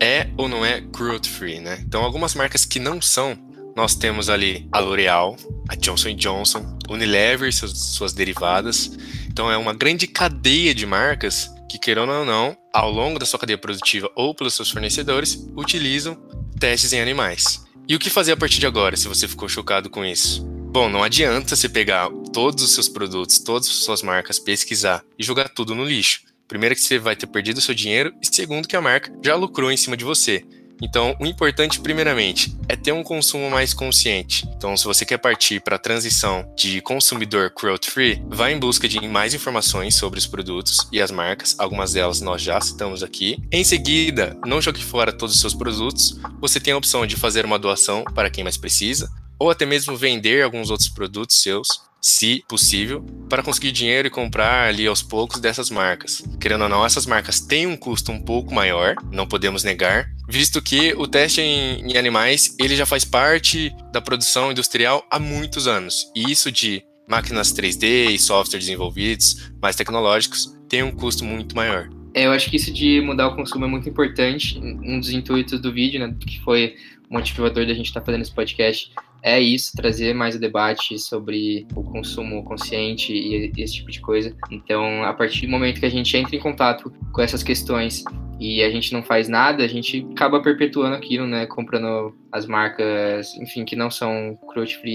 é 0.01 0.29
ou 0.37 0.49
não 0.49 0.65
é 0.65 0.81
cruelty 0.81 1.29
free, 1.29 1.61
né? 1.61 1.79
Então, 1.87 2.03
algumas 2.03 2.35
marcas 2.35 2.65
que 2.65 2.79
não 2.79 3.01
são, 3.01 3.39
nós 3.77 3.95
temos 3.95 4.29
ali 4.29 4.67
a 4.73 4.81
L'Oreal, 4.81 5.37
a 5.69 5.77
Johnson 5.77 6.15
Johnson, 6.15 6.79
Unilever, 6.89 7.53
suas, 7.53 7.79
suas 7.79 8.13
derivadas. 8.13 8.91
Então, 9.29 9.51
é 9.51 9.57
uma 9.57 9.75
grande 9.75 10.07
cadeia 10.07 10.75
de 10.75 10.87
marcas 10.87 11.51
que, 11.69 11.79
queiram 11.79 12.09
ou 12.09 12.25
não, 12.25 12.57
ao 12.73 12.91
longo 12.91 13.19
da 13.19 13.27
sua 13.27 13.39
cadeia 13.39 13.59
produtiva 13.59 14.11
ou 14.17 14.35
pelos 14.35 14.55
seus 14.55 14.71
fornecedores, 14.71 15.47
utilizam 15.57 16.17
testes 16.59 16.93
em 16.93 17.01
animais. 17.01 17.65
E 17.87 17.95
o 17.95 17.99
que 17.99 18.11
fazer 18.11 18.33
a 18.33 18.37
partir 18.37 18.61
de 18.61 18.67
agora, 18.67 18.97
se 18.97 19.09
você 19.09 19.27
ficou 19.29 19.49
chocado 19.49 19.89
com 19.89 20.05
isso? 20.05 20.45
Bom, 20.73 20.89
não 20.89 21.03
adianta 21.03 21.57
você 21.57 21.69
pegar 21.69 22.09
todos 22.33 22.63
os 22.63 22.73
seus 22.73 22.89
produtos, 22.89 23.41
todas 23.41 23.69
as 23.69 23.75
suas 23.75 24.03
marcas, 24.03 24.39
pesquisar 24.39 25.05
e 25.19 25.25
jogar 25.25 25.49
tudo 25.49 25.75
no 25.75 25.85
lixo. 25.85 26.21
Primeiro 26.51 26.75
que 26.75 26.81
você 26.81 26.99
vai 26.99 27.15
ter 27.15 27.29
perdido 27.29 27.59
o 27.59 27.61
seu 27.61 27.73
dinheiro 27.73 28.13
e 28.21 28.27
segundo 28.27 28.67
que 28.67 28.75
a 28.75 28.81
marca 28.81 29.13
já 29.25 29.37
lucrou 29.37 29.71
em 29.71 29.77
cima 29.77 29.97
de 29.97 30.05
você. 30.05 30.45
Então, 30.83 31.15
o 31.21 31.27
importante, 31.27 31.79
primeiramente, 31.79 32.57
é 32.69 32.75
ter 32.75 32.91
um 32.91 33.05
consumo 33.05 33.49
mais 33.49 33.73
consciente. 33.73 34.49
Então, 34.57 34.77
se 34.77 34.85
você 34.85 35.05
quer 35.05 35.19
partir 35.19 35.61
para 35.61 35.77
a 35.77 35.79
transição 35.79 36.45
de 36.57 36.81
consumidor 36.81 37.51
cruelty-free, 37.51 38.21
vá 38.29 38.51
em 38.51 38.59
busca 38.59 38.89
de 38.89 38.99
mais 39.07 39.33
informações 39.33 39.95
sobre 39.95 40.19
os 40.19 40.27
produtos 40.27 40.89
e 40.91 41.01
as 41.01 41.13
marcas. 41.13 41.55
Algumas 41.57 41.93
delas 41.93 42.21
nós 42.21 42.43
já 42.43 42.61
citamos 42.61 43.05
aqui. 43.05 43.39
Em 43.53 43.63
seguida, 43.63 44.37
não 44.45 44.61
jogue 44.61 44.83
fora 44.83 45.13
todos 45.13 45.37
os 45.37 45.41
seus 45.41 45.55
produtos. 45.55 46.19
Você 46.41 46.59
tem 46.59 46.73
a 46.73 46.79
opção 46.79 47.07
de 47.07 47.15
fazer 47.15 47.45
uma 47.45 47.61
doação 47.61 48.03
para 48.13 48.29
quem 48.29 48.43
mais 48.43 48.57
precisa, 48.57 49.09
ou 49.39 49.51
até 49.51 49.65
mesmo 49.65 49.97
vender 49.97 50.43
alguns 50.43 50.69
outros 50.69 50.89
produtos 50.89 51.41
seus 51.41 51.69
se 52.01 52.45
possível, 52.49 53.05
para 53.29 53.43
conseguir 53.43 53.73
dinheiro 53.73 54.09
e 54.09 54.11
comprar 54.11 54.69
ali 54.69 54.87
aos 54.87 55.03
poucos 55.03 55.41
dessas 55.41 55.71
marcas. 55.71 56.23
Querendo 56.41 56.63
ou 56.63 56.69
não, 56.69 56.85
essas 56.85 57.07
marcas 57.07 57.41
têm 57.41 57.67
um 57.67 57.77
custo 57.77 58.11
um 58.11 58.21
pouco 58.21 58.55
maior, 58.55 58.95
não 59.13 59.27
podemos 59.27 59.65
negar, 59.65 60.11
visto 60.29 60.63
que 60.63 60.95
o 60.95 61.07
teste 61.07 61.41
em, 61.41 61.93
em, 61.93 61.97
animais 61.97 62.57
ele 62.59 62.77
já 62.77 62.87
faz 62.87 63.05
parte 63.05 63.75
da 63.93 64.01
produção 64.01 64.51
industrial 64.51 65.07
há 65.11 65.19
muitos 65.19 65.67
anos. 65.67 66.11
E 66.15 66.31
isso 66.31 66.51
de 66.51 66.83
máquinas 67.09 67.53
3D 67.53 68.11
e 68.13 68.19
softwares 68.19 68.67
desenvolvidos, 68.67 69.51
mais 69.61 69.75
tecnológicos, 69.75 70.57
tem 70.69 70.83
um 70.83 70.93
custo 70.93 71.25
muito 71.25 71.57
maior. 71.57 71.91
É, 72.15 72.27
eu 72.27 72.33
acho 72.33 72.51
que 72.51 72.57
isso 72.57 72.73
de 72.73 73.01
mudar 73.01 73.29
o 73.29 73.37
consumo 73.37 73.65
é 73.65 73.69
muito 73.69 73.89
importante. 73.89 74.59
Um 74.59 74.99
dos 74.99 75.11
intuitos 75.11 75.61
do 75.61 75.73
vídeo, 75.73 76.01
né, 76.01 76.15
que 76.21 76.41
foi 76.41 76.77
motivador 77.09 77.67
da 77.67 77.75
gente 77.75 77.87
estar 77.87 78.01
tá 78.01 78.07
fazendo 78.07 78.23
esse 78.23 78.33
podcast, 78.33 78.93
é 79.23 79.39
isso, 79.41 79.73
trazer 79.77 80.15
mais 80.15 80.35
o 80.35 80.41
debate 80.41 80.99
sobre 80.99 81.67
o 81.75 81.83
consumo 81.83 82.45
consciente 82.45 83.13
e 83.13 83.53
esse 83.59 83.75
tipo 83.75 83.91
de 83.91 84.01
coisa. 84.01 84.35
Então, 84.51 85.05
a 85.05 85.13
partir 85.13 85.47
do 85.47 85.53
momento 85.53 85.81
que 85.81 85.87
a 85.87 85.91
gente 85.91 86.17
entra 86.17 86.35
em 86.35 86.41
contato 86.41 86.93
com 87.13 87.21
essas 87.21 87.43
questões 87.43 88.05
e 88.41 88.63
a 88.63 88.71
gente 88.71 88.91
não 88.95 89.03
faz 89.03 89.29
nada, 89.29 89.63
a 89.63 89.69
gente 89.69 90.07
acaba 90.13 90.41
perpetuando 90.41 90.97
aquilo, 90.97 91.27
né? 91.27 91.45
Comprando 91.45 92.17
as 92.33 92.47
marcas, 92.47 93.37
enfim, 93.37 93.67
que 93.67 93.77
não 93.77 93.91
são 93.91 94.39
cruelty 94.49 94.79
free 94.79 94.91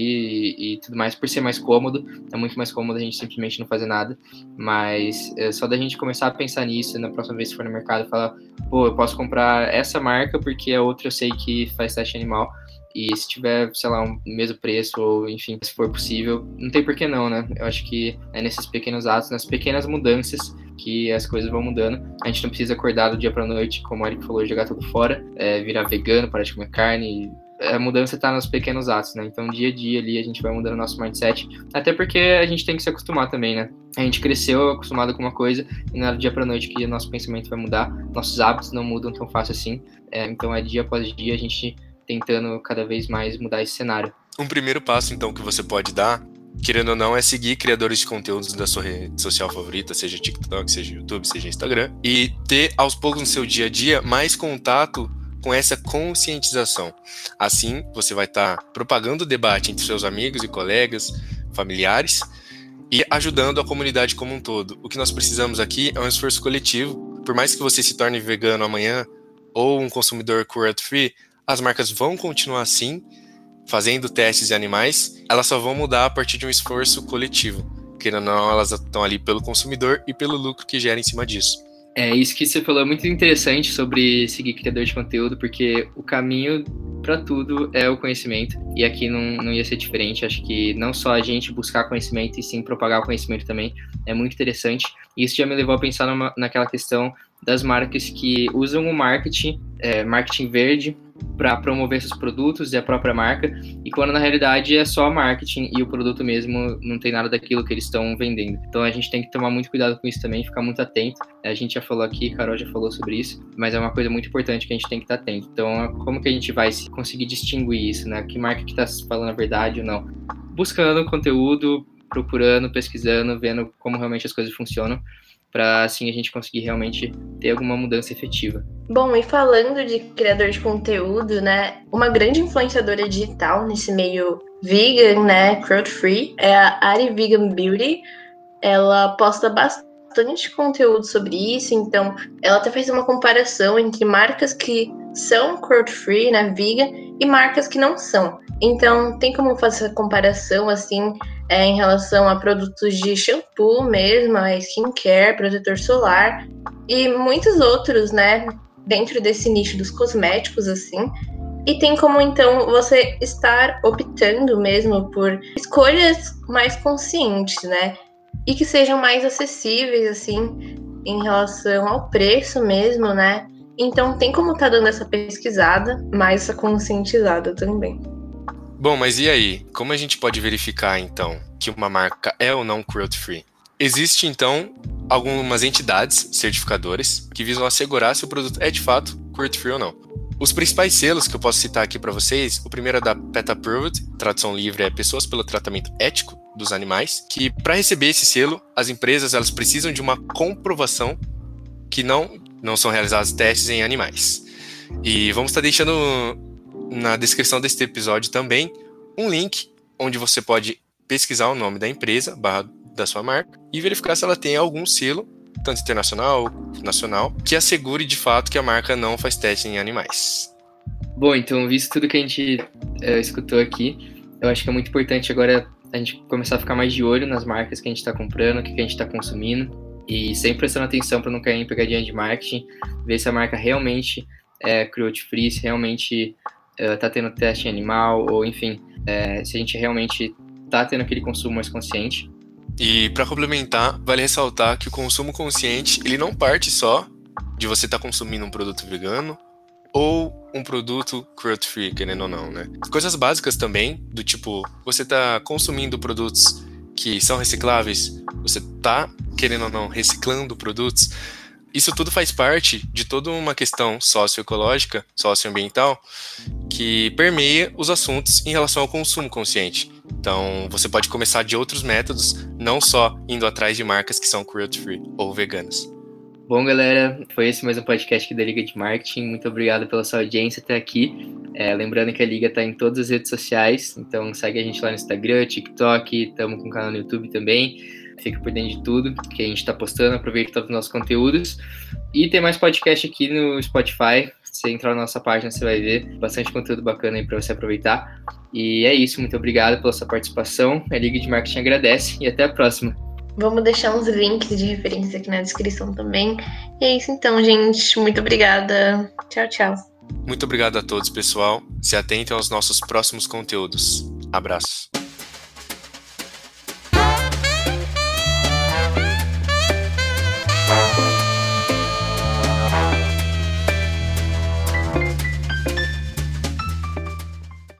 e, 0.58 0.74
e, 0.74 0.80
tudo 0.80 0.96
mais, 0.96 1.14
por 1.14 1.28
ser 1.28 1.40
mais 1.40 1.56
cômodo. 1.56 2.04
É 2.32 2.36
muito 2.36 2.56
mais 2.56 2.72
cômodo 2.72 2.96
a 2.96 3.00
gente 3.00 3.16
simplesmente 3.16 3.60
não 3.60 3.66
fazer 3.68 3.86
nada. 3.86 4.18
Mas 4.58 5.32
é 5.38 5.52
só 5.52 5.68
da 5.68 5.76
gente 5.76 5.96
começar 5.96 6.26
a 6.26 6.32
pensar 6.32 6.66
nisso 6.66 6.98
na 6.98 7.08
próxima 7.08 7.36
vez 7.36 7.50
que 7.50 7.56
for 7.56 7.64
no 7.64 7.70
mercado, 7.70 8.08
falar, 8.08 8.34
pô, 8.68 8.86
eu 8.86 8.96
posso 8.96 9.16
comprar 9.16 9.72
essa 9.72 10.00
marca 10.00 10.40
porque 10.40 10.72
a 10.72 10.82
outra 10.82 11.06
eu 11.06 11.12
sei 11.12 11.30
que 11.30 11.66
faz 11.76 11.94
teste 11.94 12.16
animal. 12.16 12.50
E 12.96 13.14
se 13.14 13.28
tiver, 13.28 13.70
sei 13.74 13.90
lá, 13.90 14.02
um 14.02 14.18
mesmo 14.24 14.56
preço, 14.56 14.98
ou 14.98 15.28
enfim, 15.28 15.58
se 15.60 15.74
for 15.74 15.90
possível, 15.90 16.48
não 16.56 16.70
tem 16.70 16.82
por 16.82 16.94
que 16.94 17.06
não, 17.06 17.28
né? 17.28 17.46
Eu 17.54 17.66
acho 17.66 17.84
que 17.84 18.18
é 18.32 18.40
nesses 18.40 18.64
pequenos 18.64 19.06
atos, 19.06 19.30
nas 19.30 19.44
pequenas 19.44 19.86
mudanças 19.86 20.56
que 20.78 21.12
as 21.12 21.26
coisas 21.26 21.50
vão 21.50 21.60
mudando. 21.60 22.00
A 22.24 22.28
gente 22.28 22.42
não 22.42 22.48
precisa 22.48 22.72
acordar 22.72 23.10
do 23.10 23.18
dia 23.18 23.30
pra 23.30 23.46
noite, 23.46 23.82
como 23.82 24.02
o 24.02 24.06
Eric 24.06 24.24
falou, 24.24 24.46
jogar 24.46 24.64
tudo 24.64 24.82
fora, 24.86 25.22
é, 25.36 25.62
virar 25.62 25.82
vegano, 25.82 26.30
parar 26.30 26.44
de 26.44 26.54
comer 26.54 26.70
carne. 26.70 27.30
A 27.60 27.78
mudança 27.78 28.16
está 28.16 28.32
nos 28.32 28.46
pequenos 28.46 28.88
atos, 28.88 29.14
né? 29.14 29.26
Então, 29.26 29.46
dia 29.48 29.68
a 29.68 29.74
dia 29.74 30.00
ali, 30.00 30.18
a 30.18 30.22
gente 30.22 30.40
vai 30.40 30.52
mudando 30.52 30.72
o 30.72 30.78
nosso 30.78 30.98
mindset. 30.98 31.46
Até 31.74 31.92
porque 31.92 32.18
a 32.18 32.46
gente 32.46 32.64
tem 32.64 32.76
que 32.76 32.82
se 32.82 32.88
acostumar 32.88 33.30
também, 33.30 33.56
né? 33.56 33.68
A 33.98 34.02
gente 34.02 34.20
cresceu 34.20 34.70
acostumado 34.70 35.14
com 35.14 35.22
uma 35.22 35.32
coisa 35.32 35.66
e 35.92 35.98
não 35.98 36.08
é 36.08 36.12
do 36.12 36.18
dia 36.18 36.32
pra 36.32 36.46
noite 36.46 36.68
que 36.68 36.82
o 36.82 36.88
nosso 36.88 37.10
pensamento 37.10 37.50
vai 37.50 37.58
mudar. 37.58 37.90
Nossos 38.14 38.40
hábitos 38.40 38.72
não 38.72 38.84
mudam 38.84 39.12
tão 39.12 39.28
fácil 39.28 39.52
assim. 39.52 39.82
É, 40.10 40.26
então, 40.26 40.54
é 40.54 40.62
dia 40.62 40.80
após 40.80 41.14
dia 41.14 41.34
a 41.34 41.38
gente 41.38 41.76
tentando 42.06 42.58
cada 42.60 42.86
vez 42.86 43.08
mais 43.08 43.38
mudar 43.38 43.62
esse 43.62 43.72
cenário. 43.72 44.12
Um 44.38 44.46
primeiro 44.46 44.80
passo, 44.80 45.14
então, 45.14 45.32
que 45.32 45.42
você 45.42 45.62
pode 45.62 45.92
dar, 45.92 46.22
querendo 46.62 46.90
ou 46.90 46.96
não, 46.96 47.16
é 47.16 47.22
seguir 47.22 47.56
criadores 47.56 48.00
de 48.00 48.06
conteúdos 48.06 48.52
da 48.52 48.66
sua 48.66 48.82
rede 48.82 49.20
social 49.20 49.50
favorita, 49.50 49.94
seja 49.94 50.18
TikTok, 50.18 50.70
seja 50.70 50.94
YouTube, 50.94 51.26
seja 51.26 51.48
Instagram, 51.48 51.92
e 52.04 52.32
ter 52.46 52.72
aos 52.76 52.94
poucos 52.94 53.20
no 53.20 53.26
seu 53.26 53.46
dia 53.46 53.66
a 53.66 53.70
dia 53.70 54.02
mais 54.02 54.36
contato 54.36 55.10
com 55.42 55.54
essa 55.54 55.76
conscientização. 55.76 56.92
Assim, 57.38 57.84
você 57.94 58.14
vai 58.14 58.24
estar 58.24 58.56
tá 58.56 58.62
propagando 58.62 59.24
o 59.24 59.26
debate 59.26 59.70
entre 59.70 59.84
seus 59.84 60.04
amigos 60.04 60.42
e 60.42 60.48
colegas, 60.48 61.12
familiares, 61.52 62.20
e 62.90 63.04
ajudando 63.10 63.60
a 63.60 63.64
comunidade 63.64 64.14
como 64.14 64.34
um 64.34 64.40
todo. 64.40 64.78
O 64.82 64.88
que 64.88 64.98
nós 64.98 65.10
precisamos 65.10 65.60
aqui 65.60 65.92
é 65.94 66.00
um 66.00 66.08
esforço 66.08 66.40
coletivo. 66.40 67.22
Por 67.24 67.34
mais 67.34 67.54
que 67.54 67.62
você 67.62 67.82
se 67.82 67.96
torne 67.96 68.20
vegano 68.20 68.64
amanhã 68.64 69.04
ou 69.54 69.80
um 69.80 69.88
consumidor 69.88 70.44
cruelty 70.44 70.82
free, 70.82 71.14
as 71.46 71.60
marcas 71.60 71.90
vão 71.90 72.16
continuar 72.16 72.62
assim, 72.62 73.02
fazendo 73.66 74.08
testes 74.08 74.50
em 74.50 74.54
animais, 74.54 75.22
elas 75.30 75.46
só 75.46 75.58
vão 75.58 75.74
mudar 75.74 76.06
a 76.06 76.10
partir 76.10 76.38
de 76.38 76.46
um 76.46 76.50
esforço 76.50 77.06
coletivo. 77.06 77.64
Querendo 78.00 78.28
ou 78.28 78.34
não, 78.34 78.50
elas 78.50 78.72
estão 78.72 79.04
ali 79.04 79.18
pelo 79.18 79.40
consumidor 79.40 80.02
e 80.06 80.12
pelo 80.12 80.36
lucro 80.36 80.66
que 80.66 80.80
gera 80.80 80.98
em 80.98 81.04
cima 81.04 81.24
disso. 81.24 81.64
É, 81.94 82.14
isso 82.14 82.36
que 82.36 82.44
você 82.44 82.60
falou 82.60 82.82
é 82.82 82.84
muito 82.84 83.06
interessante 83.06 83.72
sobre 83.72 84.28
seguir 84.28 84.52
criador 84.54 84.84
de 84.84 84.92
conteúdo, 84.92 85.38
porque 85.38 85.88
o 85.96 86.02
caminho 86.02 86.62
para 87.00 87.22
tudo 87.22 87.70
é 87.72 87.88
o 87.88 87.96
conhecimento, 87.96 88.58
e 88.76 88.84
aqui 88.84 89.08
não, 89.08 89.42
não 89.42 89.52
ia 89.52 89.64
ser 89.64 89.76
diferente. 89.76 90.26
Acho 90.26 90.44
que 90.44 90.74
não 90.74 90.92
só 90.92 91.12
a 91.12 91.22
gente 91.22 91.52
buscar 91.52 91.84
conhecimento, 91.84 92.38
e 92.38 92.42
sim 92.42 92.60
propagar 92.60 93.00
o 93.00 93.04
conhecimento 93.04 93.46
também 93.46 93.72
é 94.04 94.12
muito 94.12 94.34
interessante. 94.34 94.84
E 95.16 95.24
isso 95.24 95.36
já 95.36 95.46
me 95.46 95.54
levou 95.54 95.74
a 95.74 95.78
pensar 95.78 96.06
numa, 96.06 96.34
naquela 96.36 96.66
questão 96.66 97.14
das 97.42 97.62
marcas 97.62 98.10
que 98.10 98.46
usam 98.52 98.86
o 98.90 98.92
marketing, 98.92 99.58
é, 99.78 100.04
marketing 100.04 100.50
verde, 100.50 100.96
para 101.36 101.56
promover 101.56 102.00
seus 102.00 102.18
produtos 102.18 102.72
e 102.72 102.76
a 102.76 102.82
própria 102.82 103.12
marca, 103.12 103.52
e 103.84 103.90
quando 103.90 104.12
na 104.12 104.18
realidade 104.18 104.76
é 104.76 104.84
só 104.84 105.10
marketing 105.10 105.70
e 105.76 105.82
o 105.82 105.86
produto 105.86 106.24
mesmo 106.24 106.78
não 106.82 106.98
tem 106.98 107.12
nada 107.12 107.28
daquilo 107.28 107.64
que 107.64 107.74
eles 107.74 107.84
estão 107.84 108.16
vendendo. 108.16 108.58
Então 108.68 108.82
a 108.82 108.90
gente 108.90 109.10
tem 109.10 109.22
que 109.22 109.30
tomar 109.30 109.50
muito 109.50 109.70
cuidado 109.70 109.98
com 110.00 110.08
isso 110.08 110.20
também, 110.20 110.44
ficar 110.44 110.62
muito 110.62 110.80
atento. 110.80 111.20
A 111.44 111.54
gente 111.54 111.74
já 111.74 111.82
falou 111.82 112.04
aqui, 112.04 112.30
Carol 112.30 112.56
já 112.56 112.66
falou 112.72 112.90
sobre 112.90 113.16
isso, 113.16 113.44
mas 113.56 113.74
é 113.74 113.78
uma 113.78 113.90
coisa 113.90 114.08
muito 114.08 114.28
importante 114.28 114.66
que 114.66 114.72
a 114.72 114.76
gente 114.76 114.88
tem 114.88 114.98
que 114.98 115.04
estar 115.04 115.16
atento. 115.16 115.48
Então, 115.52 115.92
como 116.04 116.20
que 116.20 116.28
a 116.28 116.32
gente 116.32 116.50
vai 116.52 116.70
conseguir 116.90 117.26
distinguir 117.26 117.90
isso, 117.90 118.08
né? 118.08 118.22
Que 118.22 118.38
marca 118.38 118.64
que 118.64 118.70
está 118.70 118.86
falando 119.08 119.28
a 119.28 119.34
verdade 119.34 119.80
ou 119.80 119.86
não? 119.86 120.06
Buscando 120.54 121.04
conteúdo, 121.04 121.86
procurando, 122.08 122.72
pesquisando, 122.72 123.38
vendo 123.38 123.72
como 123.78 123.98
realmente 123.98 124.26
as 124.26 124.32
coisas 124.32 124.54
funcionam 124.54 125.00
para 125.56 125.84
assim 125.84 126.10
a 126.10 126.12
gente 126.12 126.30
conseguir 126.30 126.60
realmente 126.60 127.10
ter 127.40 127.52
alguma 127.52 127.78
mudança 127.78 128.12
efetiva. 128.12 128.62
Bom, 128.90 129.16
e 129.16 129.22
falando 129.22 129.86
de 129.86 130.00
criador 130.14 130.50
de 130.50 130.60
conteúdo, 130.60 131.40
né, 131.40 131.78
uma 131.90 132.10
grande 132.10 132.42
influenciadora 132.42 133.08
digital 133.08 133.66
nesse 133.66 133.90
meio 133.90 134.38
vegan, 134.62 135.24
né, 135.24 135.56
cruelty 135.62 135.90
free, 135.90 136.34
é 136.38 136.54
a 136.54 136.78
Ari 136.82 137.14
Vegan 137.14 137.48
Beauty. 137.48 138.02
Ela 138.60 139.16
posta 139.16 139.48
bastante 139.48 140.54
conteúdo 140.54 141.06
sobre 141.06 141.56
isso, 141.56 141.74
então 141.74 142.14
ela 142.42 142.58
até 142.58 142.70
fez 142.70 142.90
uma 142.90 143.06
comparação 143.06 143.78
entre 143.78 144.04
marcas 144.04 144.52
que 144.52 144.92
são 145.14 145.56
cruelty 145.56 145.92
free, 145.92 146.30
né, 146.30 146.52
vegan, 146.54 146.90
e 147.18 147.24
marcas 147.24 147.66
que 147.66 147.78
não 147.78 147.96
são. 147.96 148.38
Então 148.60 149.18
tem 149.18 149.32
como 149.32 149.56
fazer 149.56 149.86
essa 149.86 149.94
comparação 149.94 150.68
assim 150.68 151.12
é, 151.48 151.64
em 151.64 151.76
relação 151.76 152.28
a 152.28 152.36
produtos 152.36 152.96
de 152.96 153.16
shampoo 153.16 153.82
mesmo, 153.84 154.36
a 154.36 154.56
skincare, 154.56 155.36
protetor 155.36 155.78
solar 155.78 156.46
e 156.88 157.08
muitos 157.08 157.60
outros, 157.60 158.12
né, 158.12 158.46
dentro 158.86 159.20
desse 159.20 159.50
nicho 159.50 159.76
dos 159.76 159.90
cosméticos 159.90 160.66
assim. 160.68 161.10
E 161.66 161.78
tem 161.78 161.96
como 161.96 162.20
então 162.20 162.66
você 162.66 163.18
estar 163.20 163.80
optando 163.84 164.58
mesmo 164.60 165.10
por 165.10 165.38
escolhas 165.56 166.32
mais 166.48 166.76
conscientes, 166.76 167.60
né? 167.64 167.96
E 168.46 168.54
que 168.54 168.64
sejam 168.64 168.98
mais 168.98 169.24
acessíveis 169.24 170.08
assim 170.08 170.76
em 171.04 171.22
relação 171.22 171.88
ao 171.88 172.08
preço 172.08 172.62
mesmo, 172.64 173.12
né? 173.12 173.48
Então 173.76 174.16
tem 174.16 174.30
como 174.30 174.52
estar 174.52 174.66
tá 174.66 174.76
dando 174.76 174.86
essa 174.86 175.04
pesquisada, 175.04 176.00
mais 176.14 176.42
essa 176.42 176.54
conscientizada 176.54 177.52
também. 177.54 178.00
Bom, 178.78 178.94
mas 178.94 179.18
e 179.18 179.28
aí? 179.28 179.66
Como 179.72 179.92
a 179.92 179.96
gente 179.96 180.18
pode 180.18 180.38
verificar 180.38 181.00
então 181.00 181.40
que 181.58 181.70
uma 181.70 181.88
marca 181.88 182.34
é 182.38 182.54
ou 182.54 182.62
não 182.62 182.82
cruelty 182.82 183.18
free? 183.18 183.44
Existe 183.80 184.26
então 184.26 184.74
algumas 185.08 185.62
entidades 185.62 186.28
certificadoras 186.32 187.26
que 187.34 187.42
visam 187.42 187.64
assegurar 187.64 188.14
se 188.14 188.24
o 188.24 188.28
produto 188.28 188.58
é 188.60 188.70
de 188.70 188.80
fato 188.80 189.16
cruelty 189.32 189.58
free 189.58 189.72
ou 189.72 189.78
não. 189.78 189.94
Os 190.38 190.52
principais 190.52 190.92
selos 190.92 191.26
que 191.26 191.34
eu 191.34 191.40
posso 191.40 191.58
citar 191.58 191.82
aqui 191.82 191.98
para 191.98 192.12
vocês, 192.12 192.60
o 192.66 192.68
primeiro 192.68 192.98
é 192.98 193.00
da 193.00 193.14
PETA 193.14 193.52
Approved, 193.52 194.06
tradução 194.18 194.54
livre 194.54 194.82
é 194.82 194.90
Pessoas 194.90 195.24
pelo 195.24 195.42
Tratamento 195.42 195.90
Ético 195.98 196.38
dos 196.54 196.70
Animais, 196.70 197.24
que 197.30 197.50
para 197.62 197.74
receber 197.74 198.10
esse 198.10 198.26
selo, 198.26 198.60
as 198.76 198.90
empresas 198.90 199.32
elas 199.32 199.50
precisam 199.50 199.90
de 199.90 200.02
uma 200.02 200.18
comprovação 200.18 201.18
que 201.90 202.02
não 202.02 202.38
não 202.62 202.76
são 202.76 202.90
realizados 202.90 203.32
testes 203.32 203.70
em 203.70 203.82
animais. 203.82 204.44
E 205.02 205.32
vamos 205.32 205.50
estar 205.50 205.60
deixando 205.60 205.92
na 206.96 207.16
descrição 207.16 207.60
deste 207.60 207.84
episódio 207.84 208.30
também 208.30 208.72
um 209.16 209.28
link 209.28 209.70
onde 209.98 210.18
você 210.18 210.42
pode 210.42 210.78
pesquisar 211.06 211.48
o 211.48 211.54
nome 211.54 211.78
da 211.78 211.88
empresa, 211.88 212.34
barra 212.34 212.68
da 212.94 213.06
sua 213.06 213.22
marca, 213.22 213.58
e 213.72 213.80
verificar 213.80 214.16
se 214.16 214.24
ela 214.24 214.36
tem 214.36 214.56
algum 214.56 214.84
selo, 214.84 215.28
tanto 215.64 215.80
internacional 215.80 216.44
ou 216.44 216.82
nacional, 216.82 217.32
que 217.44 217.54
assegure 217.54 218.04
de 218.04 218.16
fato 218.16 218.50
que 218.50 218.58
a 218.58 218.62
marca 218.62 218.96
não 218.96 219.16
faz 219.16 219.36
teste 219.36 219.68
em 219.68 219.78
animais. 219.78 220.50
Bom, 221.16 221.34
então, 221.34 221.66
visto 221.68 221.92
tudo 221.92 222.08
que 222.08 222.16
a 222.16 222.20
gente 222.20 222.60
uh, 223.02 223.18
escutou 223.20 223.58
aqui, 223.58 224.24
eu 224.40 224.48
acho 224.48 224.64
que 224.64 224.70
é 224.70 224.72
muito 224.72 224.88
importante 224.88 225.32
agora 225.32 225.66
a 225.92 225.96
gente 225.96 226.22
começar 226.28 226.56
a 226.56 226.58
ficar 226.58 226.74
mais 226.74 226.92
de 226.92 227.02
olho 227.02 227.26
nas 227.26 227.44
marcas 227.44 227.80
que 227.80 227.88
a 227.88 227.90
gente 227.90 227.98
está 227.98 228.12
comprando, 228.12 228.58
o 228.58 228.62
que, 228.62 228.74
que 228.74 228.80
a 228.80 228.82
gente 228.82 228.92
está 228.92 229.06
consumindo, 229.06 230.04
e 230.08 230.34
sempre 230.34 230.58
prestando 230.58 230.84
atenção 230.84 231.22
para 231.22 231.30
não 231.30 231.40
cair 231.40 231.60
em 231.60 231.66
pegadinha 231.66 232.02
de 232.02 232.12
marketing, 232.12 232.66
ver 233.06 233.18
se 233.18 233.28
a 233.28 233.32
marca 233.32 233.56
realmente 233.56 234.26
é 234.62 234.84
cruelty 234.84 235.22
free, 235.22 235.50
se 235.50 235.62
realmente 235.62 236.36
está 236.78 237.10
tendo 237.10 237.30
teste 237.30 237.68
animal, 237.68 238.26
ou 238.30 238.44
enfim, 238.44 238.80
é, 239.06 239.44
se 239.44 239.56
a 239.56 239.60
gente 239.60 239.78
realmente 239.78 240.34
está 240.64 240.84
tendo 240.84 241.02
aquele 241.02 241.20
consumo 241.20 241.54
mais 241.54 241.68
consciente. 241.68 242.30
E 242.78 243.10
para 243.10 243.24
complementar, 243.24 243.98
vale 244.04 244.22
ressaltar 244.22 244.78
que 244.78 244.88
o 244.88 244.90
consumo 244.90 245.32
consciente 245.32 246.00
ele 246.04 246.18
não 246.18 246.34
parte 246.34 246.70
só 246.70 247.06
de 247.56 247.66
você 247.66 247.86
estar 247.86 247.98
tá 247.98 248.02
consumindo 248.02 248.44
um 248.44 248.50
produto 248.50 248.86
vegano 248.86 249.38
ou 249.92 250.50
um 250.54 250.62
produto 250.62 251.26
cruelty 251.36 251.66
free, 251.66 251.94
querendo 251.94 252.22
ou 252.22 252.28
não, 252.28 252.50
né? 252.50 252.68
Coisas 252.90 253.14
básicas 253.14 253.56
também, 253.56 253.96
do 254.12 254.22
tipo, 254.22 254.62
você 254.84 255.02
está 255.02 255.40
consumindo 255.40 255.98
produtos 255.98 256.66
que 256.94 257.18
são 257.20 257.38
recicláveis, 257.38 258.22
você 258.42 258.58
está 258.58 259.08
querendo 259.38 259.64
ou 259.64 259.70
não, 259.70 259.88
reciclando 259.88 260.54
produtos, 260.54 261.10
isso 261.76 261.94
tudo 261.94 262.10
faz 262.10 262.32
parte 262.32 262.82
de 262.90 263.04
toda 263.04 263.30
uma 263.30 263.54
questão 263.54 264.00
socioecológica, 264.00 265.04
socioambiental, 265.14 266.00
que 266.70 267.10
permeia 267.10 267.70
os 267.76 267.90
assuntos 267.90 268.44
em 268.46 268.50
relação 268.50 268.80
ao 268.80 268.88
consumo 268.88 269.28
consciente. 269.28 269.92
Então, 270.18 270.68
você 270.70 270.88
pode 270.88 271.10
começar 271.10 271.42
de 271.42 271.54
outros 271.54 271.82
métodos, 271.82 272.48
não 272.58 272.80
só 272.80 273.14
indo 273.28 273.46
atrás 273.46 273.76
de 273.76 273.84
marcas 273.84 274.18
que 274.18 274.26
são 274.26 274.42
cruelty 274.42 274.80
free 274.80 275.02
ou 275.18 275.34
veganas. 275.34 275.92
Bom, 276.48 276.64
galera, 276.64 277.20
foi 277.34 277.48
esse 277.48 277.62
mais 277.62 277.76
um 277.76 277.82
podcast 277.82 278.32
da 278.32 278.44
Liga 278.44 278.62
de 278.62 278.78
Marketing. 278.78 279.26
Muito 279.26 279.46
obrigado 279.46 279.86
pela 279.86 280.02
sua 280.02 280.20
audiência 280.20 280.62
até 280.62 280.76
aqui. 280.76 281.12
É, 281.54 281.74
lembrando 281.74 282.12
que 282.12 282.22
a 282.22 282.26
Liga 282.26 282.46
está 282.46 282.62
em 282.62 282.72
todas 282.72 283.00
as 283.00 283.10
redes 283.10 283.28
sociais, 283.28 283.96
então 283.98 284.32
segue 284.32 284.58
a 284.58 284.62
gente 284.62 284.80
lá 284.80 284.88
no 284.88 284.94
Instagram, 284.94 285.44
TikTok, 285.44 286.22
estamos 286.22 286.62
com 286.62 286.68
o 286.68 286.70
canal 286.70 286.90
no 286.90 286.98
YouTube 286.98 287.28
também. 287.28 287.76
Fica 288.18 288.40
por 288.40 288.50
dentro 288.52 288.76
de 288.76 288.82
tudo 288.82 289.14
que 289.14 289.42
a 289.42 289.46
gente 289.46 289.58
está 289.58 289.72
postando, 289.72 290.16
aproveita 290.16 290.52
todos 290.52 290.68
os 290.68 290.74
nossos 290.74 290.90
conteúdos. 290.90 291.58
E 292.14 292.28
tem 292.28 292.40
mais 292.40 292.56
podcast 292.56 293.06
aqui 293.06 293.28
no 293.28 293.62
Spotify. 293.62 294.30
Se 294.42 294.62
você 294.62 294.70
entrar 294.70 294.94
na 294.94 295.02
nossa 295.02 295.20
página, 295.20 295.50
você 295.50 295.64
vai 295.64 295.80
ver 295.80 296.06
bastante 296.16 296.52
conteúdo 296.52 296.82
bacana 296.82 297.18
aí 297.18 297.26
para 297.26 297.40
você 297.40 297.52
aproveitar. 297.52 298.22
E 298.52 298.86
é 298.86 298.94
isso, 298.94 299.20
muito 299.20 299.36
obrigado 299.36 299.80
pela 299.80 299.92
sua 299.92 300.06
participação. 300.06 300.84
A 300.90 300.98
Liga 300.98 301.18
de 301.18 301.28
Marketing 301.28 301.58
agradece 301.58 302.16
e 302.20 302.26
até 302.26 302.44
a 302.44 302.48
próxima. 302.48 302.96
Vamos 303.38 303.62
deixar 303.62 303.94
uns 303.94 304.08
links 304.08 304.56
de 304.56 304.64
referência 304.64 305.18
aqui 305.18 305.28
na 305.28 305.42
descrição 305.42 305.94
também. 305.94 306.36
E 306.80 306.84
é 306.84 306.96
isso 306.96 307.10
então, 307.10 307.42
gente. 307.44 307.98
Muito 307.98 308.20
obrigada. 308.20 309.12
Tchau, 309.28 309.48
tchau. 309.48 309.74
Muito 310.26 310.44
obrigado 310.44 310.78
a 310.78 310.82
todos, 310.82 311.10
pessoal. 311.10 311.62
Se 311.82 311.96
atentem 311.96 312.34
aos 312.34 312.48
nossos 312.48 312.80
próximos 312.80 313.26
conteúdos. 313.26 314.10
Abraço. 314.32 315.05